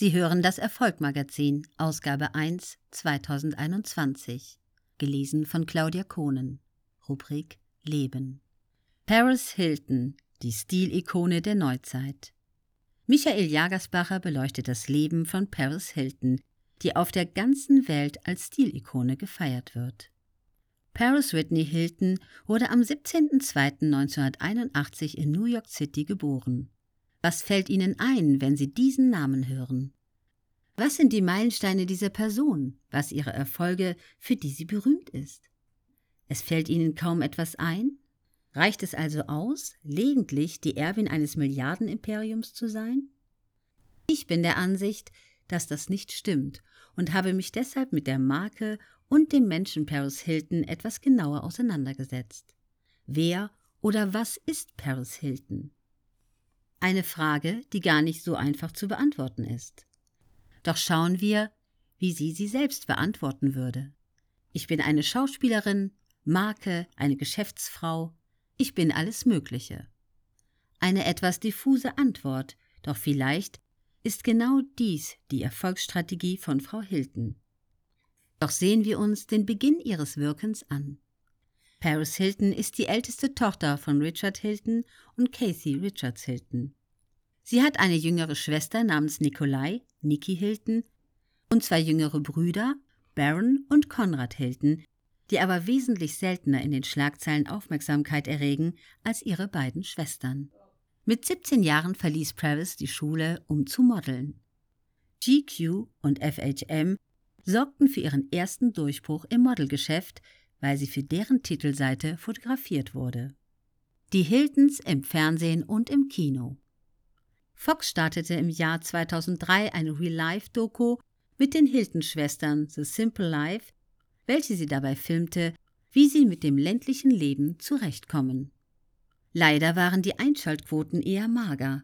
[0.00, 4.60] Sie hören das Erfolgmagazin, Ausgabe 1, 2021.
[4.96, 6.60] Gelesen von Claudia Kohnen.
[7.08, 8.40] Rubrik Leben.
[9.06, 12.32] Paris Hilton, die Stilikone der Neuzeit.
[13.08, 16.40] Michael Jagersbacher beleuchtet das Leben von Paris Hilton,
[16.82, 20.12] die auf der ganzen Welt als Stilikone gefeiert wird.
[20.94, 26.70] Paris Whitney Hilton wurde am 17.02.1981 in New York City geboren.
[27.20, 29.92] Was fällt Ihnen ein, wenn Sie diesen Namen hören?
[30.78, 35.50] Was sind die Meilensteine dieser Person, was ihre Erfolge, für die sie berühmt ist?
[36.28, 37.98] Es fällt Ihnen kaum etwas ein?
[38.52, 43.08] Reicht es also aus, lediglich die Erbin eines Milliardenimperiums zu sein?
[44.06, 45.10] Ich bin der Ansicht,
[45.48, 46.62] dass das nicht stimmt
[46.94, 48.78] und habe mich deshalb mit der Marke
[49.08, 52.54] und dem Menschen Paris Hilton etwas genauer auseinandergesetzt.
[53.06, 53.50] Wer
[53.80, 55.72] oder was ist Paris Hilton?
[56.80, 59.86] Eine Frage, die gar nicht so einfach zu beantworten ist.
[60.62, 61.50] Doch schauen wir,
[61.98, 63.92] wie sie sie selbst beantworten würde.
[64.52, 65.92] Ich bin eine Schauspielerin,
[66.24, 68.14] Marke, eine Geschäftsfrau,
[68.56, 69.88] ich bin alles Mögliche.
[70.78, 73.60] Eine etwas diffuse Antwort, doch vielleicht
[74.02, 77.36] ist genau dies die Erfolgsstrategie von Frau Hilton.
[78.38, 80.98] Doch sehen wir uns den Beginn ihres Wirkens an.
[81.80, 84.84] Paris Hilton ist die älteste Tochter von Richard Hilton
[85.16, 86.74] und Kathy Richards Hilton.
[87.44, 90.82] Sie hat eine jüngere Schwester namens Nikolai, Nikki Hilton,
[91.50, 92.74] und zwei jüngere Brüder,
[93.14, 94.84] Baron und Konrad Hilton,
[95.30, 100.50] die aber wesentlich seltener in den Schlagzeilen Aufmerksamkeit erregen als ihre beiden Schwestern.
[101.04, 104.40] Mit 17 Jahren verließ Travis die Schule, um zu modeln.
[105.24, 106.96] GQ und FHM
[107.44, 110.20] sorgten für ihren ersten Durchbruch im Modelgeschäft,
[110.60, 113.34] weil sie für deren Titelseite fotografiert wurde.
[114.12, 116.56] Die Hiltons im Fernsehen und im Kino.
[117.54, 120.96] Fox startete im Jahr 2003 eine Real-Life-Doku
[121.38, 123.72] mit den Hilton-Schwestern The Simple Life,
[124.26, 125.54] welche sie dabei filmte,
[125.90, 128.52] wie sie mit dem ländlichen Leben zurechtkommen.
[129.32, 131.82] Leider waren die Einschaltquoten eher mager,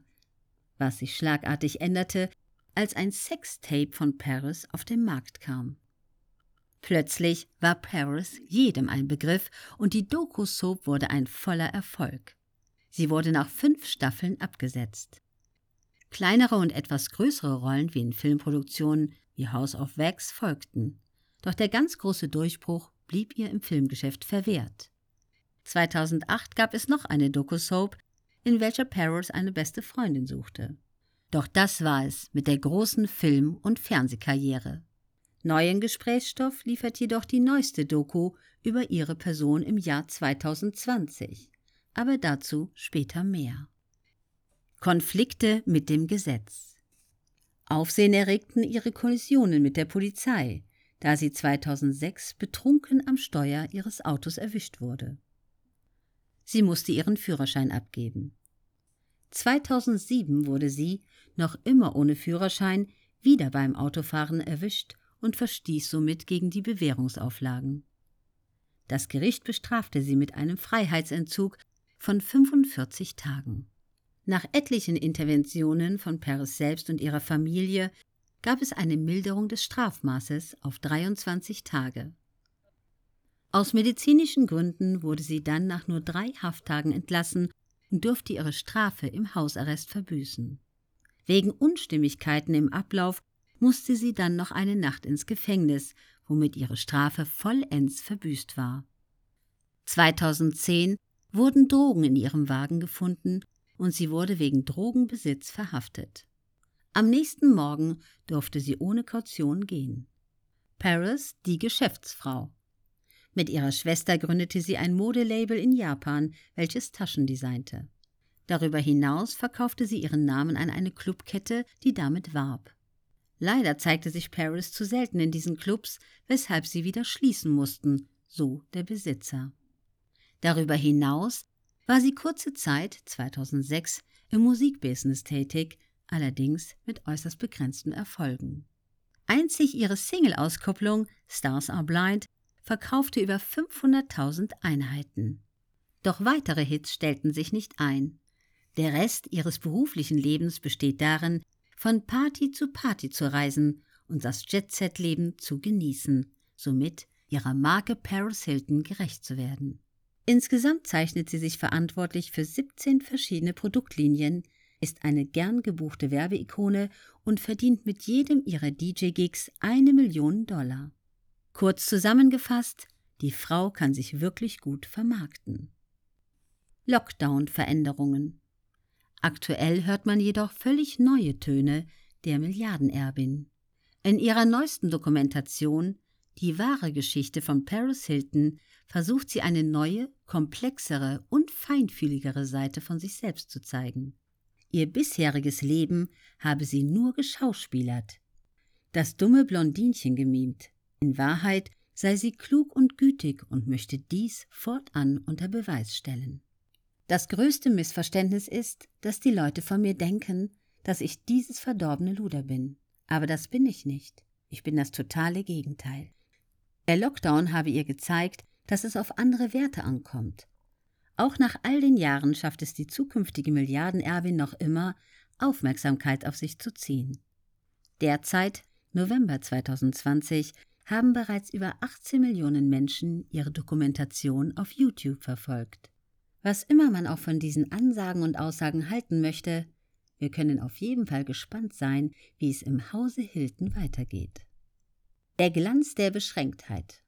[0.79, 2.31] was sich schlagartig änderte,
[2.75, 5.77] als ein Sextape von Paris auf den Markt kam.
[6.85, 12.37] Plötzlich war Paris jedem ein Begriff und die Doku-Soap wurde ein voller Erfolg.
[12.91, 15.23] Sie wurde nach fünf Staffeln abgesetzt.
[16.11, 21.01] Kleinere und etwas größere Rollen wie in Filmproduktionen wie House of Wax folgten.
[21.41, 24.91] Doch der ganz große Durchbruch blieb ihr im Filmgeschäft verwehrt.
[25.65, 27.97] 2008 gab es noch eine Doku-Soap,
[28.43, 30.77] in welcher Paris eine beste Freundin suchte.
[31.31, 34.83] Doch das war es mit der großen Film- und Fernsehkarriere.
[35.47, 38.33] Neuen Gesprächsstoff liefert jedoch die neueste Doku
[38.63, 41.51] über ihre Person im Jahr 2020.
[41.93, 43.69] Aber dazu später mehr.
[44.81, 46.77] Konflikte mit dem Gesetz.
[47.67, 50.65] Aufsehen erregten ihre Kollisionen mit der Polizei,
[51.01, 55.19] da sie 2006 betrunken am Steuer ihres Autos erwischt wurde.
[56.45, 58.35] Sie musste ihren Führerschein abgeben.
[59.31, 61.03] 2007 wurde sie,
[61.37, 62.89] noch immer ohne Führerschein,
[63.21, 67.85] wieder beim Autofahren erwischt und verstieß somit gegen die Bewährungsauflagen.
[68.87, 71.57] Das Gericht bestrafte sie mit einem Freiheitsentzug
[71.99, 73.67] von 45 Tagen.
[74.27, 77.91] Nach etlichen Interventionen von Paris selbst und ihrer Familie
[78.43, 82.13] gab es eine Milderung des Strafmaßes auf 23 Tage.
[83.51, 87.51] Aus medizinischen Gründen wurde sie dann nach nur drei Hafttagen entlassen
[87.91, 90.59] und durfte ihre Strafe im Hausarrest verbüßen.
[91.25, 93.23] Wegen Unstimmigkeiten im Ablauf
[93.65, 95.95] musste sie dann noch eine Nacht ins Gefängnis,
[96.27, 98.85] womit ihre Strafe vollends verbüßt war.
[99.87, 100.97] 2010
[101.33, 103.41] wurden Drogen in ihrem Wagen gefunden
[103.79, 106.27] und sie wurde wegen Drogenbesitz verhaftet.
[106.93, 110.09] Am nächsten Morgen durfte sie ohne Kaution gehen.
[110.79, 112.53] Paris, die Geschäftsfrau.
[113.33, 117.89] Mit ihrer Schwester gründete sie ein Modelabel in Japan, welches Taschen designte.
[118.47, 122.75] Darüber hinaus verkaufte sie ihren Namen an eine Clubkette, die damit warb.
[123.39, 128.63] Leider zeigte sich Paris zu selten in diesen Clubs, weshalb sie wieder schließen mussten, so
[128.73, 129.53] der Besitzer.
[130.41, 131.47] Darüber hinaus
[131.87, 138.67] war sie kurze Zeit, 2006, im Musikbusiness tätig, allerdings mit äußerst begrenzten Erfolgen.
[139.27, 142.27] Einzig ihre Single-Auskopplung Stars Are Blind
[142.63, 145.43] verkaufte über 500.000 Einheiten.
[146.03, 148.21] Doch weitere Hits stellten sich nicht ein.
[148.77, 151.43] Der Rest ihres beruflichen Lebens besteht darin,
[151.85, 158.43] von Party zu Party zu reisen und das Jet-Set-Leben zu genießen, somit ihrer Marke Paris
[158.45, 159.81] Hilton gerecht zu werden.
[160.25, 164.45] Insgesamt zeichnet sie sich verantwortlich für 17 verschiedene Produktlinien,
[164.81, 166.89] ist eine gern gebuchte Werbeikone
[167.23, 170.91] und verdient mit jedem ihrer DJ-Gigs eine Million Dollar.
[171.53, 172.89] Kurz zusammengefasst,
[173.21, 175.71] die Frau kann sich wirklich gut vermarkten.
[176.87, 178.41] Lockdown-Veränderungen.
[179.25, 181.87] Aktuell hört man jedoch völlig neue Töne
[182.27, 183.49] der Milliardenerbin.
[184.03, 185.99] In ihrer neuesten Dokumentation
[186.37, 192.99] Die wahre Geschichte von Paris Hilton versucht sie eine neue, komplexere und feinfühligere Seite von
[192.99, 194.15] sich selbst zu zeigen.
[194.71, 198.21] Ihr bisheriges Leben habe sie nur geschauspielert,
[198.93, 200.69] das dumme Blondinchen gemimt.
[201.01, 206.43] In Wahrheit sei sie klug und gütig und möchte dies fortan unter Beweis stellen.
[207.07, 210.51] Das größte Missverständnis ist, dass die Leute von mir denken,
[210.85, 212.77] dass ich dieses verdorbene Luder bin.
[213.07, 214.25] Aber das bin ich nicht.
[214.49, 216.11] Ich bin das totale Gegenteil.
[216.89, 220.47] Der Lockdown habe ihr gezeigt, dass es auf andere Werte ankommt.
[221.17, 224.97] Auch nach all den Jahren schafft es die zukünftige Milliardenerbin noch immer,
[225.39, 227.19] Aufmerksamkeit auf sich zu ziehen.
[228.01, 228.63] Derzeit,
[228.93, 230.53] November 2020,
[230.87, 235.91] haben bereits über 18 Millionen Menschen ihre Dokumentation auf YouTube verfolgt.
[236.45, 239.65] Was immer man auch von diesen Ansagen und Aussagen halten möchte,
[240.19, 244.43] wir können auf jeden Fall gespannt sein, wie es im Hause Hilton weitergeht.
[245.39, 247.03] Der Glanz der Beschränktheit.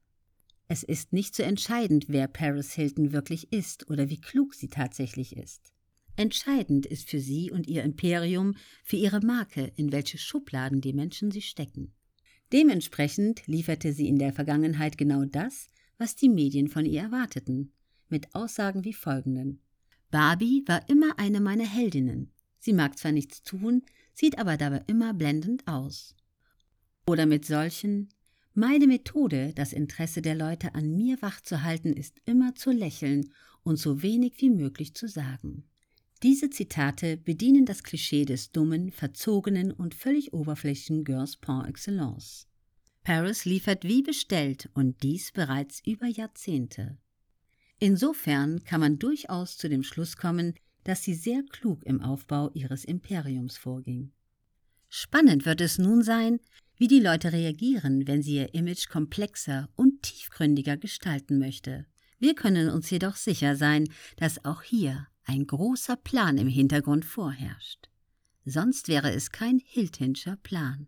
[0.68, 5.36] Es ist nicht so entscheidend, wer Paris Hilton wirklich ist oder wie klug sie tatsächlich
[5.36, 5.70] ist.
[6.16, 8.54] Entscheidend ist für sie und ihr Imperium,
[8.84, 11.92] für ihre Marke, in welche Schubladen die Menschen sie stecken.
[12.54, 15.68] Dementsprechend lieferte sie in der Vergangenheit genau das,
[15.98, 17.74] was die Medien von ihr erwarteten,
[18.08, 19.61] mit Aussagen wie folgenden.
[20.11, 22.32] Barbie war immer eine meiner Heldinnen.
[22.58, 23.82] Sie mag zwar nichts tun,
[24.14, 26.14] sieht aber dabei immer blendend aus.
[27.06, 28.08] Oder mit solchen
[28.58, 33.31] meine Methode, das Interesse der Leute an mir wachzuhalten, ist immer zu lächeln
[33.62, 35.64] und so wenig wie möglich zu sagen.
[36.23, 42.49] Diese Zitate bedienen das Klischee des dummen, verzogenen und völlig oberflächlichen Girls par excellence.
[43.05, 46.97] Paris liefert wie bestellt und dies bereits über Jahrzehnte.
[47.78, 52.84] Insofern kann man durchaus zu dem Schluss kommen, dass sie sehr klug im Aufbau ihres
[52.84, 54.12] Imperiums vorging.
[54.88, 56.40] Spannend wird es nun sein,
[56.76, 61.87] wie die Leute reagieren, wenn sie ihr Image komplexer und tiefgründiger gestalten möchte.
[62.19, 67.88] Wir können uns jedoch sicher sein, dass auch hier ein großer Plan im Hintergrund vorherrscht.
[68.44, 70.87] Sonst wäre es kein Hiltinscher Plan.